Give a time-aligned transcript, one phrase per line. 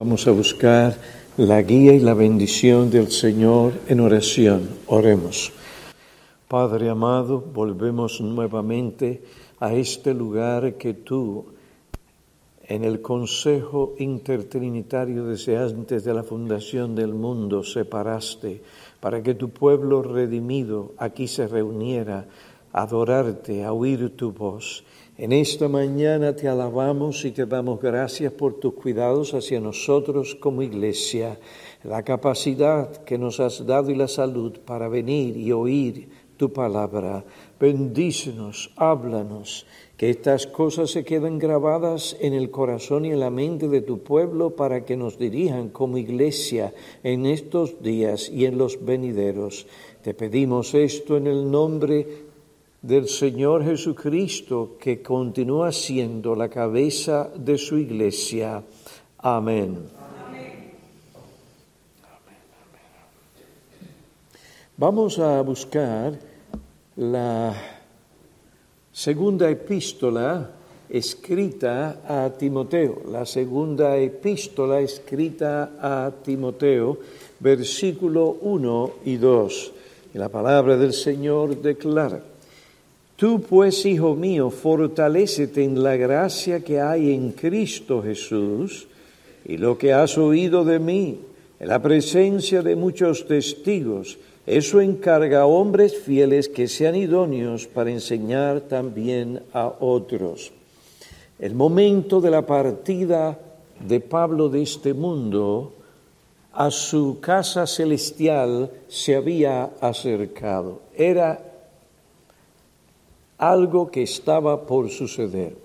[0.00, 0.96] Vamos a buscar
[1.36, 4.68] la guía y la bendición del Señor en oración.
[4.86, 5.50] Oremos.
[6.46, 9.24] Padre amado, volvemos nuevamente
[9.58, 11.46] a este lugar que tú
[12.68, 18.62] en el Consejo Intertrinitario desde antes de la fundación del mundo separaste
[19.00, 22.24] para que tu pueblo redimido aquí se reuniera
[22.72, 24.84] a adorarte, a oír tu voz
[25.18, 30.62] en esta mañana te alabamos y te damos gracias por tus cuidados hacia nosotros como
[30.62, 31.40] iglesia,
[31.82, 37.24] la capacidad que nos has dado y la salud para venir y oír tu palabra.
[37.58, 43.66] Bendícenos, háblanos, que estas cosas se queden grabadas en el corazón y en la mente
[43.66, 48.84] de tu pueblo para que nos dirijan como iglesia en estos días y en los
[48.84, 49.66] venideros.
[50.02, 52.27] Te pedimos esto en el nombre
[52.82, 58.62] del Señor Jesucristo, que continúa siendo la cabeza de su iglesia.
[59.18, 59.78] Amén.
[64.76, 66.16] Vamos a buscar
[66.94, 67.52] la
[68.92, 70.50] segunda epístola
[70.88, 76.98] escrita a Timoteo, la segunda epístola escrita a Timoteo,
[77.40, 79.72] versículo 1 y 2.
[80.14, 82.22] Y la palabra del Señor declara,
[83.18, 88.86] Tú pues, hijo mío, fortalécete en la gracia que hay en Cristo Jesús
[89.44, 91.18] y lo que has oído de mí,
[91.58, 94.18] en la presencia de muchos testigos.
[94.46, 100.52] Eso encarga a hombres fieles que sean idóneos para enseñar también a otros.
[101.40, 103.36] El momento de la partida
[103.80, 105.72] de Pablo de este mundo
[106.52, 110.82] a su casa celestial se había acercado.
[110.96, 111.47] Era
[113.38, 115.56] algo que estaba por suceder.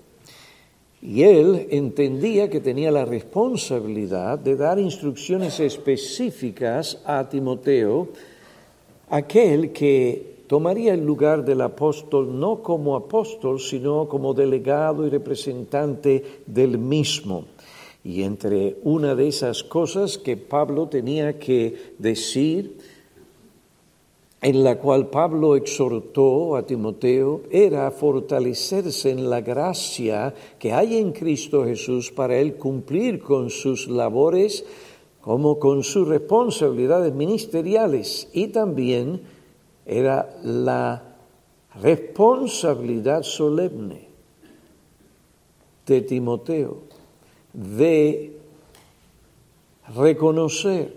[1.02, 8.08] Y él entendía que tenía la responsabilidad de dar instrucciones específicas a Timoteo,
[9.10, 16.42] aquel que tomaría el lugar del apóstol no como apóstol, sino como delegado y representante
[16.46, 17.44] del mismo.
[18.02, 22.78] Y entre una de esas cosas que Pablo tenía que decir,
[24.44, 31.12] en la cual Pablo exhortó a Timoteo era fortalecerse en la gracia que hay en
[31.12, 34.66] Cristo Jesús para él cumplir con sus labores
[35.22, 38.28] como con sus responsabilidades ministeriales.
[38.34, 39.22] Y también
[39.86, 41.16] era la
[41.80, 44.08] responsabilidad solemne
[45.86, 46.82] de Timoteo
[47.54, 48.36] de
[49.96, 50.94] reconocer,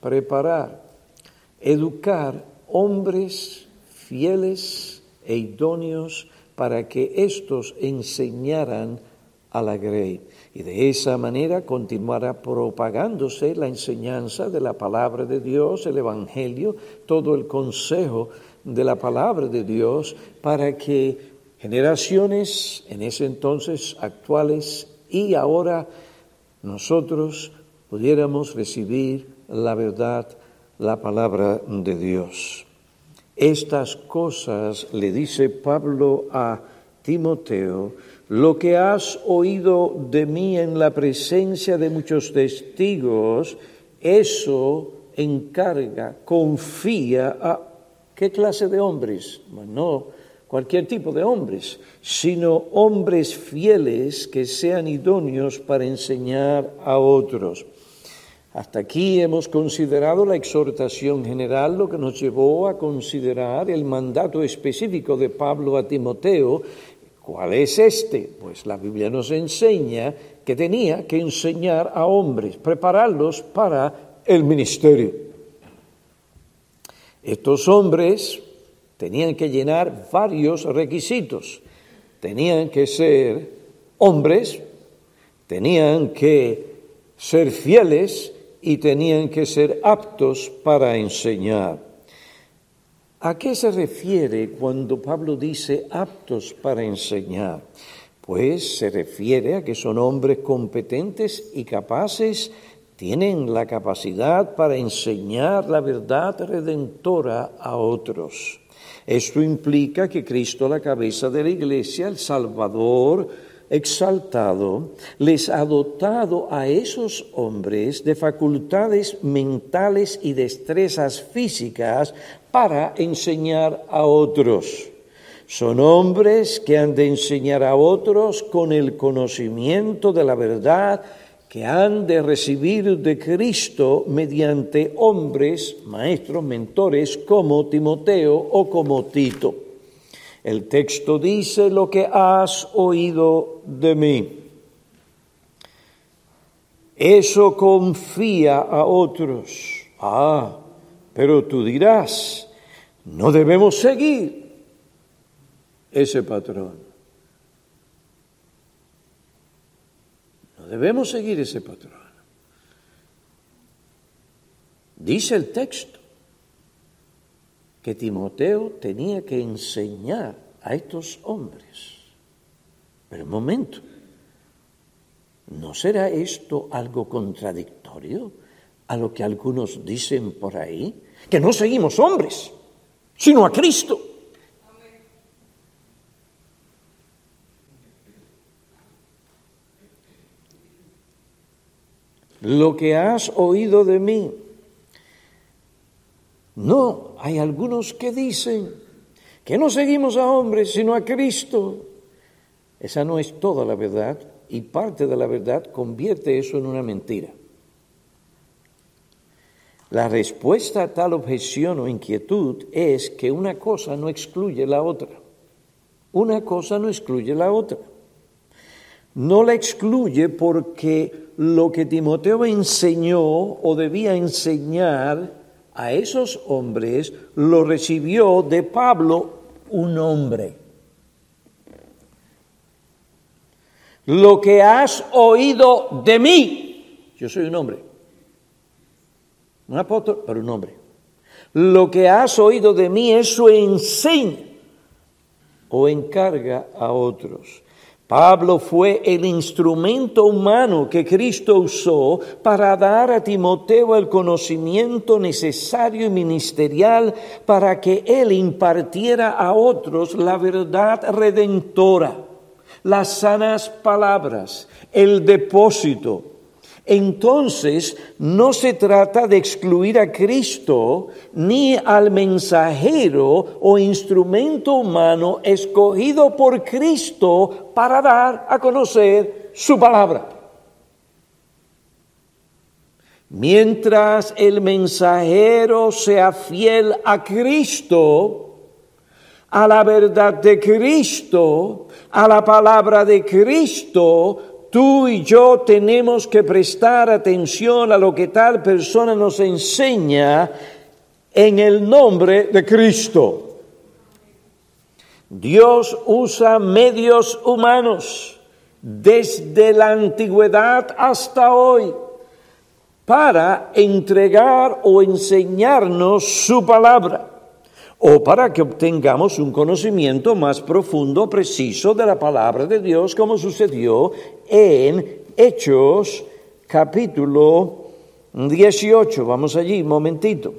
[0.00, 0.82] preparar,
[1.60, 6.26] educar hombres fieles e idóneos
[6.56, 8.98] para que éstos enseñaran
[9.54, 10.26] a la grey.
[10.52, 16.74] Y de esa manera continuará propagándose la enseñanza de la palabra de Dios, el Evangelio,
[17.06, 18.30] todo el consejo
[18.64, 25.86] de la palabra de Dios, para que generaciones en ese entonces actuales y ahora
[26.64, 27.52] nosotros
[27.88, 30.26] pudiéramos recibir la verdad
[30.78, 32.66] la palabra de Dios.
[33.36, 36.60] Estas cosas le dice Pablo a
[37.02, 37.92] Timoteo,
[38.28, 43.56] lo que has oído de mí en la presencia de muchos testigos,
[44.00, 47.60] eso encarga, confía a
[48.14, 50.06] qué clase de hombres, no
[50.54, 57.66] cualquier tipo de hombres, sino hombres fieles que sean idóneos para enseñar a otros.
[58.54, 64.44] Hasta aquí hemos considerado la exhortación general, lo que nos llevó a considerar el mandato
[64.44, 66.62] específico de Pablo a Timoteo.
[67.20, 68.30] ¿Cuál es este?
[68.40, 75.10] Pues la Biblia nos enseña que tenía que enseñar a hombres, prepararlos para el ministerio.
[77.24, 78.40] Estos hombres
[78.96, 81.60] tenían que llenar varios requisitos.
[82.20, 83.50] Tenían que ser
[83.98, 84.62] hombres,
[85.48, 86.72] tenían que
[87.16, 88.33] ser fieles,
[88.66, 91.78] y tenían que ser aptos para enseñar.
[93.20, 97.60] ¿A qué se refiere cuando Pablo dice aptos para enseñar?
[98.22, 102.50] Pues se refiere a que son hombres competentes y capaces,
[102.96, 108.60] tienen la capacidad para enseñar la verdad redentora a otros.
[109.06, 113.28] Esto implica que Cristo, la cabeza de la iglesia, el Salvador,
[113.74, 122.14] exaltado, les ha dotado a esos hombres de facultades mentales y destrezas físicas
[122.50, 124.90] para enseñar a otros.
[125.46, 131.02] Son hombres que han de enseñar a otros con el conocimiento de la verdad
[131.48, 139.63] que han de recibir de Cristo mediante hombres, maestros, mentores como Timoteo o como Tito.
[140.44, 144.40] El texto dice lo que has oído de mí.
[146.94, 149.86] Eso confía a otros.
[149.98, 150.58] Ah,
[151.14, 152.46] pero tú dirás,
[153.06, 154.52] no debemos seguir
[155.90, 156.78] ese patrón.
[160.58, 162.04] No debemos seguir ese patrón.
[164.96, 166.03] Dice el texto
[167.84, 172.00] que Timoteo tenía que enseñar a estos hombres.
[173.10, 173.80] Pero un momento,
[175.48, 178.32] ¿no será esto algo contradictorio
[178.88, 180.96] a lo que algunos dicen por ahí?
[181.28, 182.52] Que no seguimos hombres,
[183.18, 184.00] sino a Cristo.
[192.40, 194.32] Lo que has oído de mí,
[196.56, 198.74] no, hay algunos que dicen
[199.44, 201.86] que no seguimos a hombres, sino a Cristo.
[202.80, 204.18] Esa no es toda la verdad
[204.48, 207.30] y parte de la verdad convierte eso en una mentira.
[209.90, 215.08] La respuesta a tal objeción o inquietud es que una cosa no excluye la otra.
[216.12, 217.78] Una cosa no excluye la otra.
[219.14, 225.43] No la excluye porque lo que Timoteo enseñó o debía enseñar
[225.74, 229.40] a esos hombres lo recibió de Pablo
[229.70, 230.56] un hombre.
[234.06, 237.78] Lo que has oído de mí, yo soy un hombre,
[239.66, 240.74] un apóstol, pero un hombre.
[241.54, 244.38] Lo que has oído de mí, eso enseña
[245.68, 247.63] o encarga a otros.
[248.14, 256.06] Pablo fue el instrumento humano que Cristo usó para dar a Timoteo el conocimiento necesario
[256.06, 257.12] y ministerial
[257.44, 262.16] para que él impartiera a otros la verdad redentora,
[262.84, 266.22] las sanas palabras, el depósito,
[266.86, 276.36] entonces no se trata de excluir a Cristo ni al mensajero o instrumento humano escogido
[276.36, 280.28] por Cristo para dar a conocer su palabra.
[283.30, 288.44] Mientras el mensajero sea fiel a Cristo,
[289.48, 296.42] a la verdad de Cristo, a la palabra de Cristo, Tú y yo tenemos que
[296.42, 300.50] prestar atención a lo que tal persona nos enseña
[301.32, 303.60] en el nombre de Cristo.
[305.30, 308.40] Dios usa medios humanos
[308.82, 311.94] desde la antigüedad hasta hoy
[313.04, 317.30] para entregar o enseñarnos su palabra
[318.06, 323.38] o para que obtengamos un conocimiento más profundo, preciso de la palabra de Dios, como
[323.38, 324.10] sucedió
[324.48, 326.24] en Hechos
[326.66, 327.84] capítulo
[328.32, 329.24] 18.
[329.24, 330.54] Vamos allí, momentito.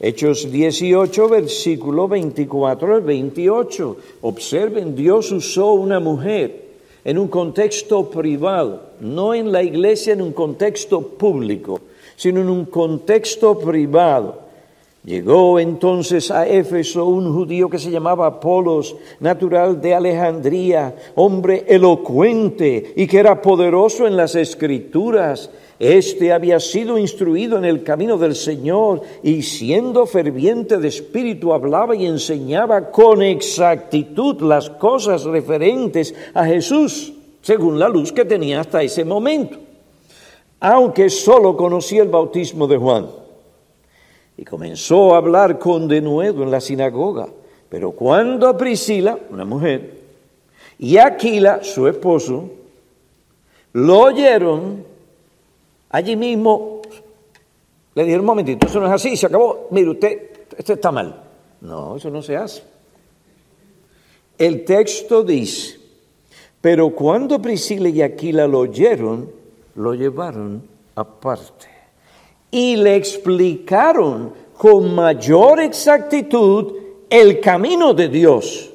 [0.00, 3.96] Hechos 18, versículo 24 al 28.
[4.22, 6.64] Observen, Dios usó una mujer
[7.04, 11.80] en un contexto privado, no en la iglesia en un contexto público,
[12.16, 14.49] sino en un contexto privado
[15.04, 22.92] Llegó entonces a Éfeso un judío que se llamaba Apolos, natural de Alejandría, hombre elocuente
[22.94, 25.48] y que era poderoso en las escrituras.
[25.78, 31.96] Este había sido instruido en el camino del Señor y siendo ferviente de espíritu hablaba
[31.96, 38.82] y enseñaba con exactitud las cosas referentes a Jesús, según la luz que tenía hasta
[38.82, 39.56] ese momento,
[40.60, 43.20] aunque solo conocía el bautismo de Juan
[44.40, 47.28] y comenzó a hablar con denuedo en la sinagoga.
[47.68, 49.98] Pero cuando a Priscila, una mujer,
[50.78, 52.48] y Aquila, su esposo,
[53.74, 54.82] lo oyeron,
[55.90, 56.80] allí mismo
[57.94, 61.22] le dijeron, un momentito, eso no es así, se acabó, mire usted, esto está mal.
[61.60, 62.62] No, eso no se hace.
[64.38, 65.78] El texto dice,
[66.62, 69.30] pero cuando Priscila y Aquila lo oyeron,
[69.74, 70.62] lo llevaron
[70.94, 71.79] aparte
[72.50, 76.74] y le explicaron con mayor exactitud
[77.08, 78.70] el camino de Dios.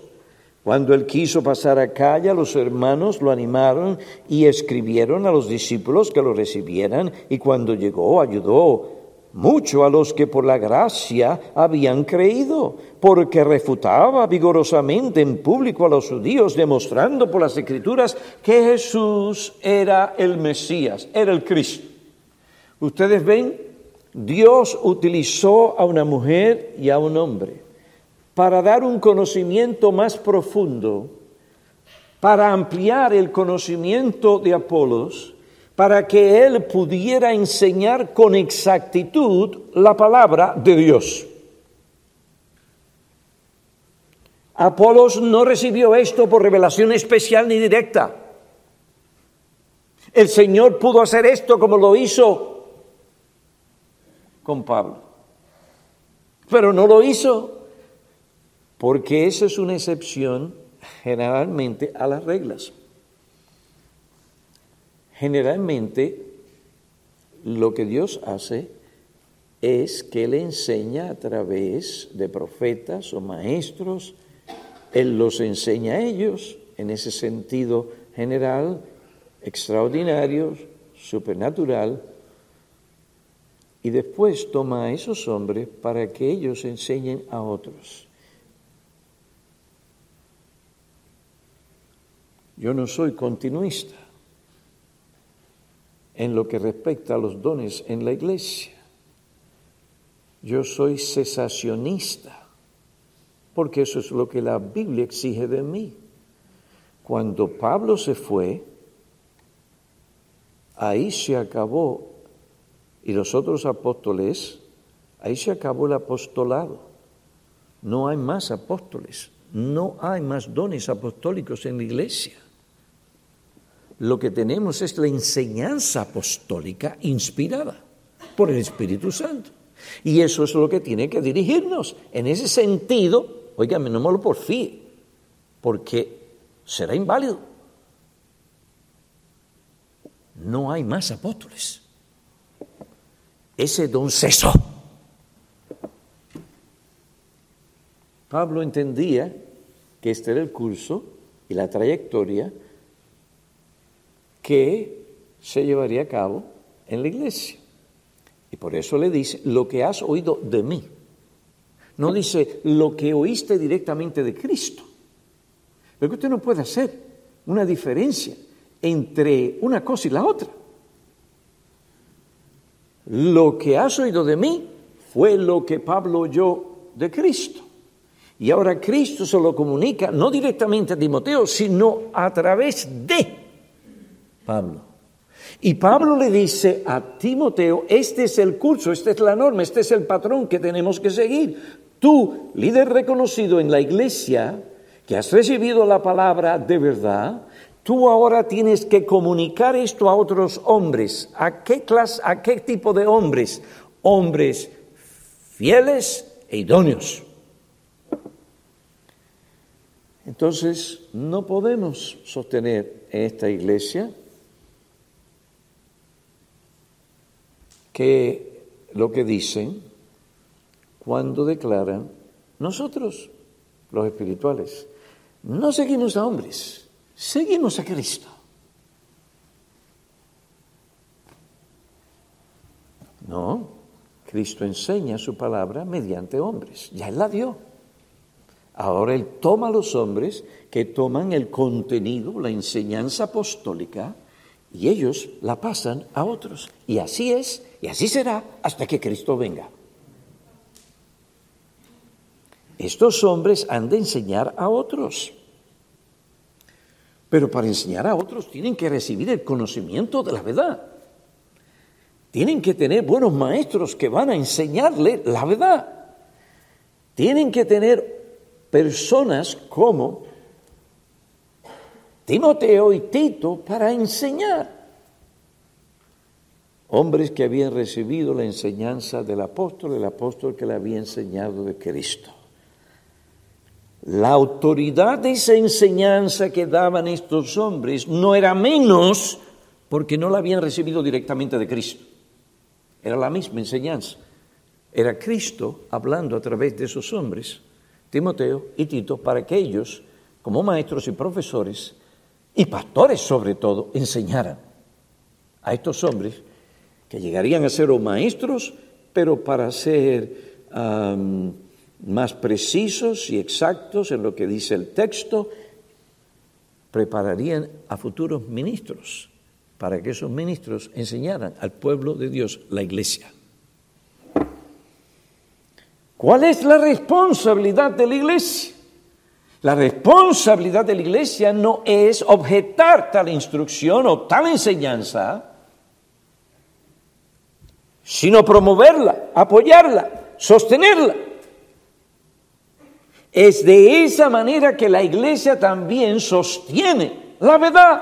[0.63, 6.09] Cuando él quiso pasar a calle, los hermanos lo animaron y escribieron a los discípulos
[6.09, 8.89] que lo recibieran y cuando llegó ayudó
[9.33, 15.89] mucho a los que por la gracia habían creído, porque refutaba vigorosamente en público a
[15.89, 21.94] los judíos, demostrando por las escrituras que Jesús era el Mesías, era el Cristo.
[22.79, 23.59] Ustedes ven,
[24.13, 27.65] Dios utilizó a una mujer y a un hombre
[28.33, 31.09] para dar un conocimiento más profundo,
[32.19, 35.33] para ampliar el conocimiento de Apolos,
[35.75, 41.27] para que él pudiera enseñar con exactitud la palabra de Dios.
[44.55, 48.15] Apolos no recibió esto por revelación especial ni directa.
[50.13, 52.54] El Señor pudo hacer esto como lo hizo
[54.45, 54.99] con Pablo.
[56.49, 57.67] Pero no lo hizo
[58.77, 60.53] porque eso es una excepción
[61.03, 62.71] generalmente a las reglas.
[65.15, 66.21] Generalmente
[67.43, 68.69] lo que Dios hace
[69.61, 74.13] es que le enseña a través de profetas o maestros,
[74.93, 78.81] Él los enseña a ellos en ese sentido general,
[79.41, 80.55] extraordinario,
[80.95, 82.03] supernatural,
[83.85, 88.07] y después toma a esos hombres para que ellos enseñen a otros.
[92.57, 93.93] Yo no soy continuista
[96.15, 98.73] en lo que respecta a los dones en la iglesia.
[100.41, 102.47] Yo soy cesacionista,
[103.53, 105.93] porque eso es lo que la Biblia exige de mí.
[107.03, 108.63] Cuando Pablo se fue,
[110.75, 112.14] ahí se acabó,
[113.05, 114.59] y los otros apóstoles,
[115.21, 116.81] ahí se acabó el apostolado.
[117.81, 122.33] No hay más apóstoles, no hay más dones apostólicos en la iglesia
[123.99, 127.81] lo que tenemos es la enseñanza apostólica inspirada
[128.35, 129.51] por el Espíritu Santo.
[130.03, 131.95] Y eso es lo que tiene que dirigirnos.
[132.11, 134.81] En ese sentido, oígame, no me lo porfíe,
[135.61, 136.19] porque
[136.65, 137.39] será inválido.
[140.35, 141.81] No hay más apóstoles.
[143.57, 144.51] Ese don cesó.
[148.27, 149.33] Pablo entendía
[150.01, 151.03] que este era el curso
[151.47, 152.51] y la trayectoria
[154.41, 155.05] que
[155.41, 156.43] se llevaría a cabo
[156.87, 157.57] en la iglesia.
[158.51, 160.83] Y por eso le dice, lo que has oído de mí.
[161.97, 164.83] No dice lo que oíste directamente de Cristo.
[165.97, 166.91] Pero que usted no puede hacer
[167.45, 168.35] una diferencia
[168.81, 170.47] entre una cosa y la otra.
[173.07, 174.69] Lo que has oído de mí
[175.13, 176.63] fue lo que Pablo oyó
[176.95, 177.61] de Cristo.
[178.39, 183.35] Y ahora Cristo se lo comunica no directamente a Timoteo, sino a través de
[184.45, 184.81] Pablo.
[185.61, 189.81] Y Pablo le dice a Timoteo, este es el curso, esta es la norma, este
[189.81, 191.79] es el patrón que tenemos que seguir.
[191.99, 194.61] Tú, líder reconocido en la iglesia,
[195.07, 197.43] que has recibido la palabra de verdad,
[197.85, 201.29] tú ahora tienes que comunicar esto a otros hombres.
[201.35, 203.61] ¿A qué clase, a qué tipo de hombres?
[204.01, 204.71] Hombres
[205.51, 207.21] fieles e idóneos.
[210.25, 214.09] Entonces, no podemos sostener esta iglesia
[217.93, 218.63] que
[218.93, 219.83] lo que dicen
[220.97, 222.09] cuando declaran,
[222.57, 223.29] nosotros,
[223.91, 224.87] los espirituales,
[225.43, 226.84] no seguimos a hombres,
[227.15, 228.27] seguimos a Cristo.
[233.27, 233.69] No,
[234.25, 237.57] Cristo enseña su palabra mediante hombres, ya Él la dio.
[238.75, 244.13] Ahora Él toma a los hombres que toman el contenido, la enseñanza apostólica,
[244.73, 246.69] y ellos la pasan a otros.
[246.85, 249.69] Y así es y así será hasta que Cristo venga.
[252.77, 255.33] Estos hombres han de enseñar a otros.
[257.35, 260.81] Pero para enseñar a otros tienen que recibir el conocimiento de la verdad.
[262.31, 265.85] Tienen que tener buenos maestros que van a enseñarle la verdad.
[267.13, 270.23] Tienen que tener personas como
[272.23, 274.87] Timoteo y Tito para enseñar
[276.87, 281.75] hombres que habían recibido la enseñanza del apóstol, el apóstol que le había enseñado de
[281.75, 282.34] Cristo.
[284.05, 289.39] La autoridad de esa enseñanza que daban estos hombres no era menos
[289.89, 292.05] porque no la habían recibido directamente de Cristo.
[293.01, 294.17] Era la misma enseñanza.
[294.93, 297.61] Era Cristo hablando a través de esos hombres,
[298.11, 300.03] Timoteo y Tito, para que ellos,
[300.41, 301.95] como maestros y profesores,
[302.53, 304.59] y pastores sobre todo, enseñaran
[305.63, 306.43] a estos hombres
[307.09, 308.73] que llegarían a ser maestros
[309.13, 310.67] pero para ser
[311.99, 315.49] más precisos y exactos en lo que dice el texto,
[316.91, 319.29] prepararían a futuros ministros
[319.77, 323.31] para que esos ministros enseñaran al pueblo de Dios, la iglesia.
[326.17, 328.73] ¿Cuál es la responsabilidad de la iglesia?
[329.61, 335.51] La responsabilidad de la iglesia no es objetar tal instrucción o tal enseñanza,
[338.03, 341.15] sino promoverla, apoyarla, sostenerla.
[343.35, 348.01] Es de esa manera que la iglesia también sostiene la verdad.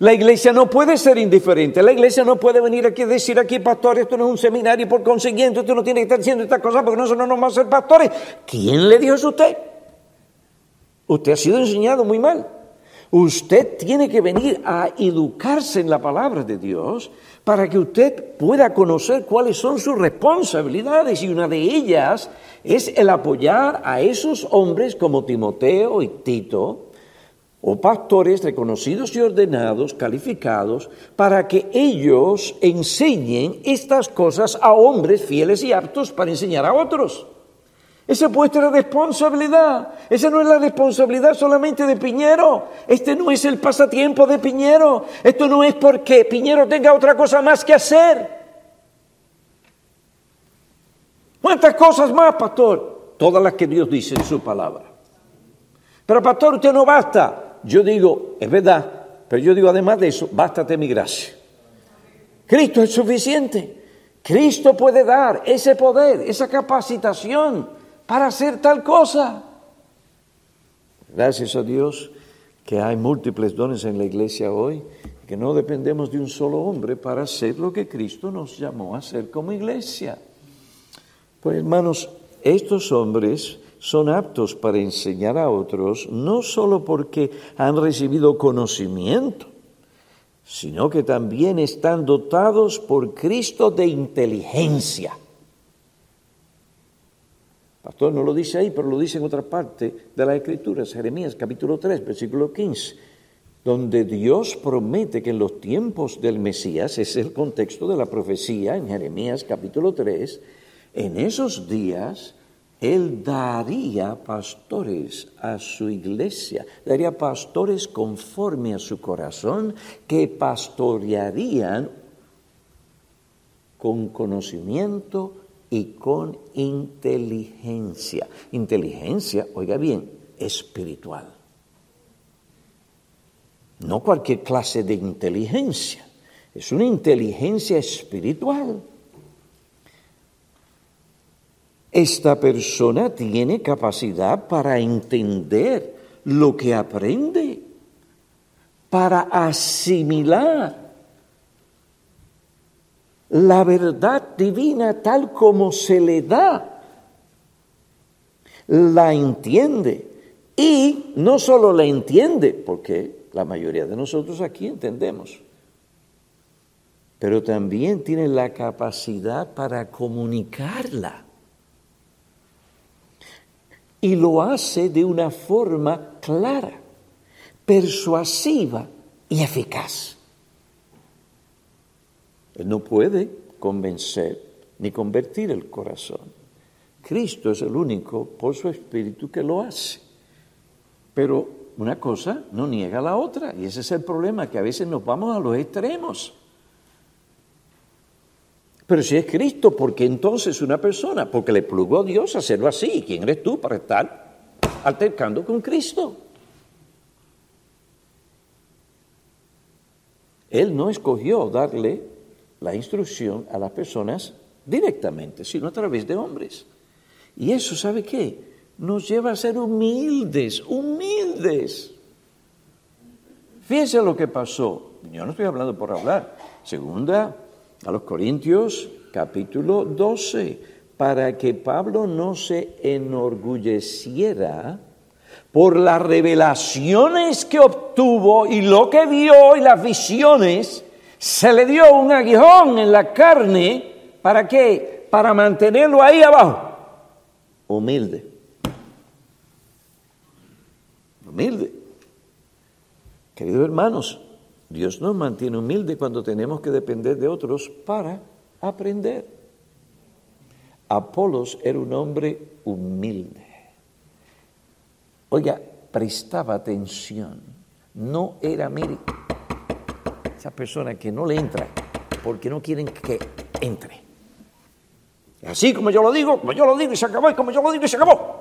[0.00, 1.80] La iglesia no puede ser indiferente.
[1.80, 4.88] La iglesia no puede venir aquí y decir aquí, pastor, esto no es un seminario,
[4.88, 7.60] por consiguiente usted no tiene que estar diciendo esta cosa porque nosotros no vamos a
[7.60, 8.10] ser pastores.
[8.44, 9.56] ¿Quién le dijo eso a usted?
[11.06, 12.48] Usted ha sido enseñado muy mal.
[13.12, 17.12] Usted tiene que venir a educarse en la palabra de Dios
[17.44, 22.30] para que usted pueda conocer cuáles son sus responsabilidades y una de ellas
[22.64, 26.90] es el apoyar a esos hombres como Timoteo y Tito
[27.62, 35.62] o pastores reconocidos y ordenados, calificados, para que ellos enseñen estas cosas a hombres fieles
[35.62, 37.26] y aptos para enseñar a otros.
[38.10, 39.86] Esa es vuestra responsabilidad.
[40.10, 42.64] Esa no es la responsabilidad solamente de Piñero.
[42.88, 45.04] Este no es el pasatiempo de Piñero.
[45.22, 48.28] Esto no es porque Piñero tenga otra cosa más que hacer.
[51.40, 53.14] ¿Cuántas cosas más, pastor?
[53.16, 54.86] Todas las que Dios dice en su palabra.
[56.04, 57.58] Pero, pastor, usted no basta.
[57.62, 58.90] Yo digo, es verdad,
[59.28, 61.32] pero yo digo además de eso, bástate mi gracia.
[62.44, 63.84] Cristo es suficiente.
[64.20, 67.78] Cristo puede dar ese poder, esa capacitación
[68.10, 69.44] para hacer tal cosa.
[71.14, 72.10] Gracias a Dios
[72.64, 74.82] que hay múltiples dones en la iglesia hoy,
[75.28, 78.98] que no dependemos de un solo hombre para hacer lo que Cristo nos llamó a
[78.98, 80.18] hacer como iglesia.
[81.40, 82.08] Pues hermanos,
[82.42, 89.46] estos hombres son aptos para enseñar a otros, no solo porque han recibido conocimiento,
[90.44, 95.12] sino que también están dotados por Cristo de inteligencia.
[97.90, 101.34] Pastor no lo dice ahí, pero lo dice en otra parte de la Escritura, Jeremías
[101.34, 102.94] capítulo 3, versículo 15,
[103.64, 108.76] donde Dios promete que en los tiempos del Mesías, es el contexto de la profecía
[108.76, 110.40] en Jeremías capítulo 3,
[110.94, 112.36] en esos días
[112.80, 119.74] él daría pastores a su iglesia, daría pastores conforme a su corazón
[120.06, 121.90] que pastorearían
[123.78, 125.39] con conocimiento
[125.70, 128.28] y con inteligencia.
[128.50, 131.32] Inteligencia, oiga bien, espiritual.
[133.78, 136.06] No cualquier clase de inteligencia,
[136.54, 138.82] es una inteligencia espiritual.
[141.92, 147.62] Esta persona tiene capacidad para entender lo que aprende,
[148.90, 150.89] para asimilar
[153.30, 156.82] la verdad divina tal como se le da.
[158.66, 160.06] La entiende.
[160.56, 165.40] Y no solo la entiende, porque la mayoría de nosotros aquí entendemos,
[167.18, 171.24] pero también tiene la capacidad para comunicarla
[174.00, 176.72] y lo hace de una forma clara,
[177.64, 178.86] persuasiva
[179.28, 180.19] y eficaz.
[182.60, 184.40] Él no puede convencer
[184.78, 186.20] ni convertir el corazón.
[187.02, 190.00] Cristo es el único por su espíritu que lo hace.
[191.14, 194.86] Pero una cosa no niega la otra y ese es el problema, que a veces
[194.86, 196.34] nos vamos a los extremos.
[198.86, 201.30] Pero si es Cristo, ¿por qué entonces una persona?
[201.30, 203.04] Porque le plugó a Dios hacerlo así.
[203.06, 204.36] ¿Quién eres tú para estar
[204.84, 206.16] altercando con Cristo?
[210.50, 212.09] Él no escogió darle
[212.60, 216.66] la instrucción a las personas directamente, sino a través de hombres.
[217.36, 218.50] Y eso, ¿sabe qué?
[218.78, 221.92] Nos lleva a ser humildes, humildes.
[223.66, 224.92] Fíjense lo que pasó.
[225.12, 226.36] Yo no estoy hablando por hablar.
[226.62, 227.36] Segunda
[227.84, 230.60] a los Corintios capítulo 12,
[230.96, 234.78] para que Pablo no se enorgulleciera
[235.52, 240.84] por las revelaciones que obtuvo y lo que vio y las visiones,
[241.20, 245.06] se le dio un aguijón en la carne, ¿para qué?
[245.10, 246.70] Para mantenerlo ahí abajo,
[247.68, 248.26] humilde.
[251.28, 251.72] Humilde.
[253.34, 254.18] Queridos hermanos,
[254.70, 258.22] Dios nos mantiene humilde cuando tenemos que depender de otros para
[258.62, 259.26] aprender.
[260.88, 263.46] Apolos era un hombre humilde.
[265.28, 265.60] Oiga,
[265.92, 267.42] prestaba atención.
[267.92, 268.96] No era, mire,
[270.40, 271.68] esa persona que no le entra
[272.24, 273.18] porque no quieren que
[273.60, 274.00] entre.
[275.46, 277.60] Así como yo lo digo, como yo lo digo y se acabó, y como yo
[277.60, 278.40] lo digo y se acabó.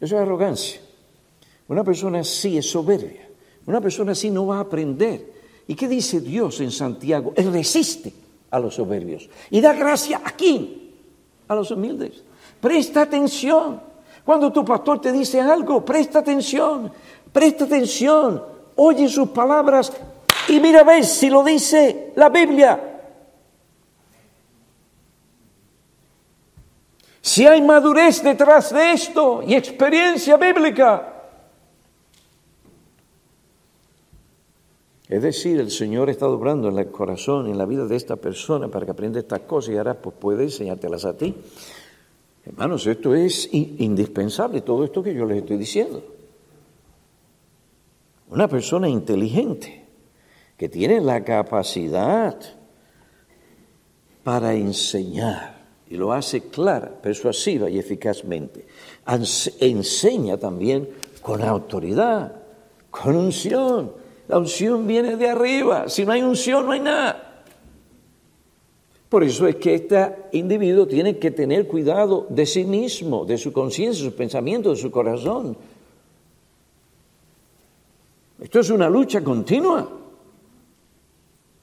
[0.00, 0.80] Eso es arrogancia.
[1.68, 3.28] Una persona así es soberbia.
[3.66, 5.32] Una persona así no va a aprender.
[5.68, 7.34] ¿Y qué dice Dios en Santiago?
[7.36, 8.12] Él resiste
[8.50, 10.94] a los soberbios y da gracia a quién?
[11.46, 12.24] A los humildes.
[12.60, 13.86] Presta atención.
[14.24, 16.92] Cuando tu pastor te dice algo, presta atención.
[17.32, 18.42] Presta atención.
[18.76, 19.92] Oye sus palabras
[20.48, 22.88] y mira a ver si lo dice la Biblia.
[27.20, 31.14] Si hay madurez detrás de esto y experiencia bíblica.
[35.08, 38.68] Es decir, el Señor está obrando en el corazón, en la vida de esta persona
[38.68, 41.34] para que aprenda estas cosas y ahora pues puede enseñártelas a ti.
[42.44, 46.17] Hermanos, esto es indispensable, todo esto que yo les estoy diciendo.
[48.30, 49.86] Una persona inteligente
[50.56, 52.36] que tiene la capacidad
[54.22, 58.66] para enseñar y lo hace clara, persuasiva y eficazmente.
[59.60, 60.88] Enseña también
[61.22, 62.32] con autoridad,
[62.90, 63.92] con unción.
[64.28, 65.88] La unción viene de arriba.
[65.88, 67.44] Si no hay unción, no hay nada.
[69.08, 73.52] Por eso es que este individuo tiene que tener cuidado de sí mismo, de su
[73.52, 75.56] conciencia, de sus pensamientos, de su corazón.
[78.40, 79.88] Esto es una lucha continua.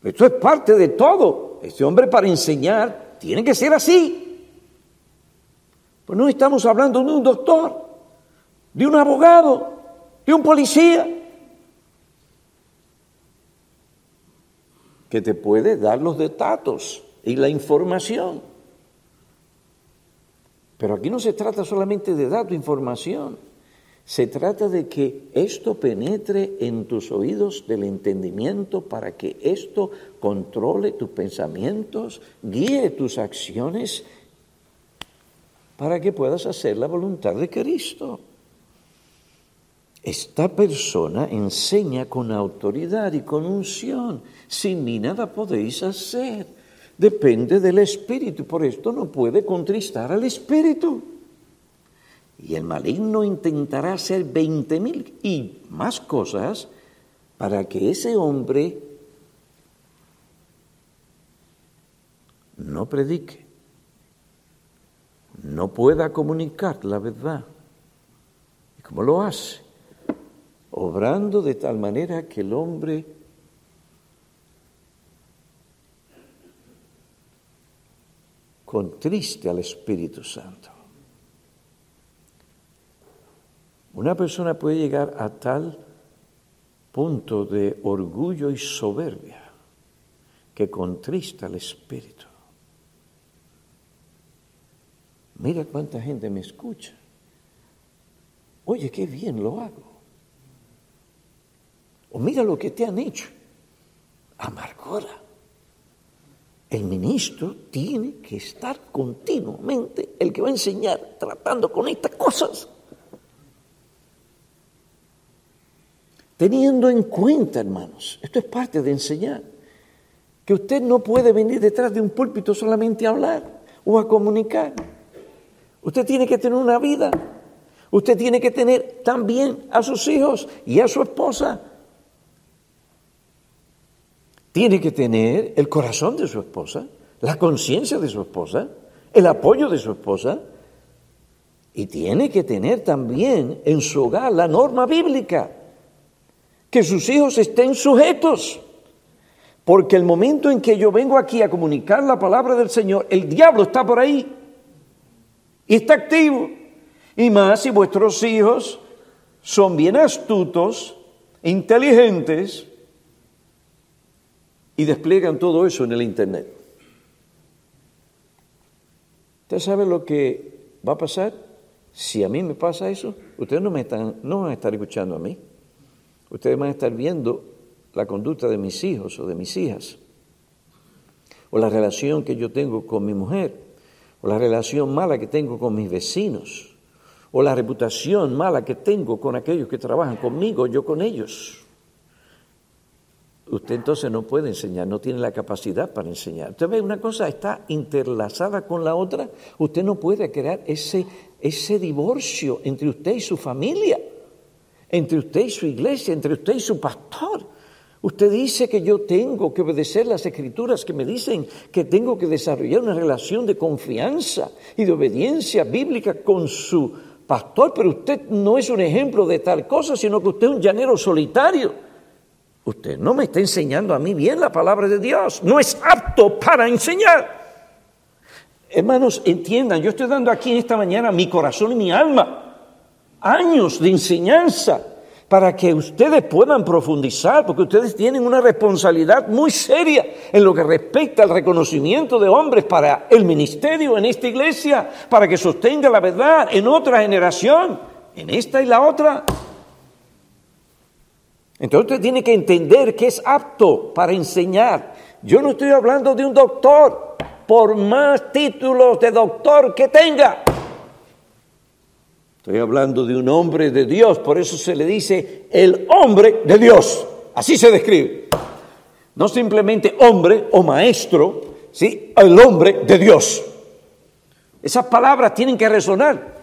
[0.04, 1.60] Esto es parte de todo.
[1.64, 4.22] Este hombre para enseñar tiene que ser así.
[6.06, 7.88] Pues no estamos hablando de un doctor,
[8.74, 9.74] de un abogado,
[10.26, 11.08] de un policía,
[15.10, 18.42] que te puede dar los datos y la información.
[20.78, 23.38] Pero aquí no se trata solamente de datos, información.
[24.06, 29.90] Se trata de que esto penetre en tus oídos del entendimiento para que esto
[30.20, 34.04] controle tus pensamientos, guíe tus acciones,
[35.76, 38.20] para que puedas hacer la voluntad de Cristo.
[40.04, 44.22] Esta persona enseña con autoridad y con unción.
[44.48, 46.46] Sin mí nada podéis hacer.
[46.96, 48.46] Depende del Espíritu.
[48.46, 51.15] Por esto no puede contristar al Espíritu.
[52.46, 56.68] Y el maligno intentará hacer veinte mil y más cosas
[57.40, 58.78] para que ese hombre
[62.58, 63.44] no predique,
[65.42, 67.44] no pueda comunicar la verdad.
[68.78, 69.62] ¿Y cómo lo hace?
[70.70, 73.06] Obrando de tal manera que el hombre
[78.66, 80.75] contriste al Espíritu Santo.
[83.96, 85.80] Una persona puede llegar a tal
[86.92, 89.42] punto de orgullo y soberbia
[90.54, 92.26] que contrista al espíritu.
[95.36, 96.94] Mira cuánta gente me escucha.
[98.66, 99.96] Oye, qué bien lo hago.
[102.12, 103.28] O mira lo que te han hecho.
[104.38, 105.22] Amargura.
[106.70, 112.70] El ministro tiene que estar continuamente, el que va a enseñar, tratando con estas cosas.
[116.38, 119.42] Teniendo en cuenta, hermanos, esto es parte de enseñar,
[120.44, 124.74] que usted no puede venir detrás de un púlpito solamente a hablar o a comunicar.
[125.82, 127.12] Usted tiene que tener una vida.
[127.90, 131.62] Usted tiene que tener también a sus hijos y a su esposa.
[134.52, 136.86] Tiene que tener el corazón de su esposa,
[137.22, 138.68] la conciencia de su esposa,
[139.14, 140.40] el apoyo de su esposa.
[141.74, 145.50] Y tiene que tener también en su hogar la norma bíblica
[146.76, 148.60] que sus hijos estén sujetos.
[149.64, 153.30] Porque el momento en que yo vengo aquí a comunicar la palabra del Señor, el
[153.30, 154.30] diablo está por ahí
[155.66, 156.50] y está activo.
[157.16, 158.78] Y más si vuestros hijos
[159.42, 160.98] son bien astutos,
[161.44, 162.68] inteligentes
[164.76, 166.46] y despliegan todo eso en el Internet.
[169.44, 171.32] ¿Usted sabe lo que va a pasar?
[171.94, 175.16] Si a mí me pasa eso, ustedes no me, están, no van a estar escuchando
[175.16, 175.40] a mí.
[176.36, 177.46] Ustedes van a estar viendo
[177.94, 179.98] la conducta de mis hijos o de mis hijas,
[181.50, 183.58] o la relación que yo tengo con mi mujer,
[184.22, 186.76] o la relación mala que tengo con mis vecinos,
[187.32, 191.64] o la reputación mala que tengo con aquellos que trabajan conmigo, yo con ellos.
[193.50, 196.50] usted entonces no puede enseñar, no tiene la capacidad para enseñar.
[196.50, 201.06] Usted ve, una cosa está interlazada con la otra, usted no puede crear ese,
[201.40, 204.00] ese divorcio entre usted y su familia,
[204.96, 207.56] entre usted y su iglesia, entre usted y su pastor.
[208.02, 212.28] Usted dice que yo tengo que obedecer las escrituras que me dicen que tengo que
[212.28, 216.94] desarrollar una relación de confianza y de obediencia bíblica con su
[217.26, 220.62] pastor, pero usted no es un ejemplo de tal cosa, sino que usted es un
[220.62, 221.74] llanero solitario.
[222.64, 226.40] Usted no me está enseñando a mí bien la palabra de Dios, no es apto
[226.40, 227.44] para enseñar.
[228.70, 232.45] Hermanos, entiendan, yo estoy dando aquí en esta mañana mi corazón y mi alma,
[233.26, 234.80] años de enseñanza
[235.28, 240.64] para que ustedes puedan profundizar, porque ustedes tienen una responsabilidad muy seria en lo que
[240.64, 246.00] respecta al reconocimiento de hombres para el ministerio en esta iglesia, para que sostenga la
[246.00, 247.80] verdad en otra generación,
[248.16, 249.24] en esta y la otra.
[251.58, 254.94] Entonces usted tiene que entender que es apto para enseñar.
[255.24, 257.16] Yo no estoy hablando de un doctor,
[257.48, 260.44] por más títulos de doctor que tenga.
[262.46, 266.60] Estoy hablando de un hombre de Dios, por eso se le dice el hombre de
[266.60, 267.04] Dios.
[267.34, 268.30] Así se describe.
[269.16, 272.14] No simplemente hombre o maestro, ¿sí?
[272.16, 273.44] el hombre de Dios.
[274.62, 276.36] Esas palabras tienen que resonar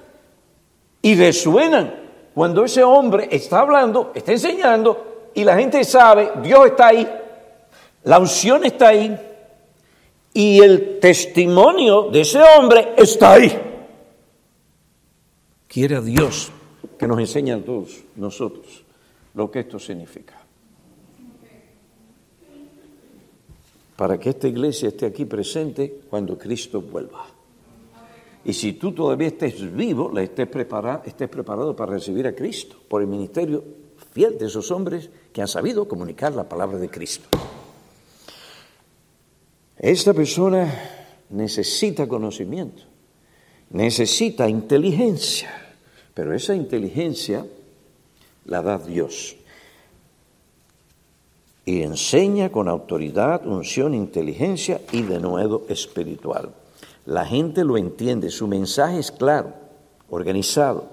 [1.00, 1.94] y resuenan
[2.34, 7.08] cuando ese hombre está hablando, está enseñando y la gente sabe, Dios está ahí,
[8.02, 9.16] la unción está ahí
[10.34, 13.68] y el testimonio de ese hombre está ahí.
[15.72, 16.52] Quiera Dios
[16.98, 18.84] que nos enseñe a todos nosotros
[19.32, 20.36] lo que esto significa.
[23.96, 27.24] Para que esta iglesia esté aquí presente cuando Cristo vuelva.
[28.44, 33.00] Y si tú todavía estés vivo, estés preparado, estés preparado para recibir a Cristo por
[33.00, 33.64] el ministerio
[34.12, 37.30] fiel de esos hombres que han sabido comunicar la palabra de Cristo.
[39.78, 40.68] Esta persona
[41.30, 42.82] necesita conocimiento,
[43.70, 45.61] necesita inteligencia.
[46.14, 47.46] Pero esa inteligencia
[48.44, 49.36] la da Dios.
[51.64, 56.52] Y enseña con autoridad, unción, inteligencia y de nuevo espiritual.
[57.06, 59.52] La gente lo entiende, su mensaje es claro,
[60.10, 60.90] organizado,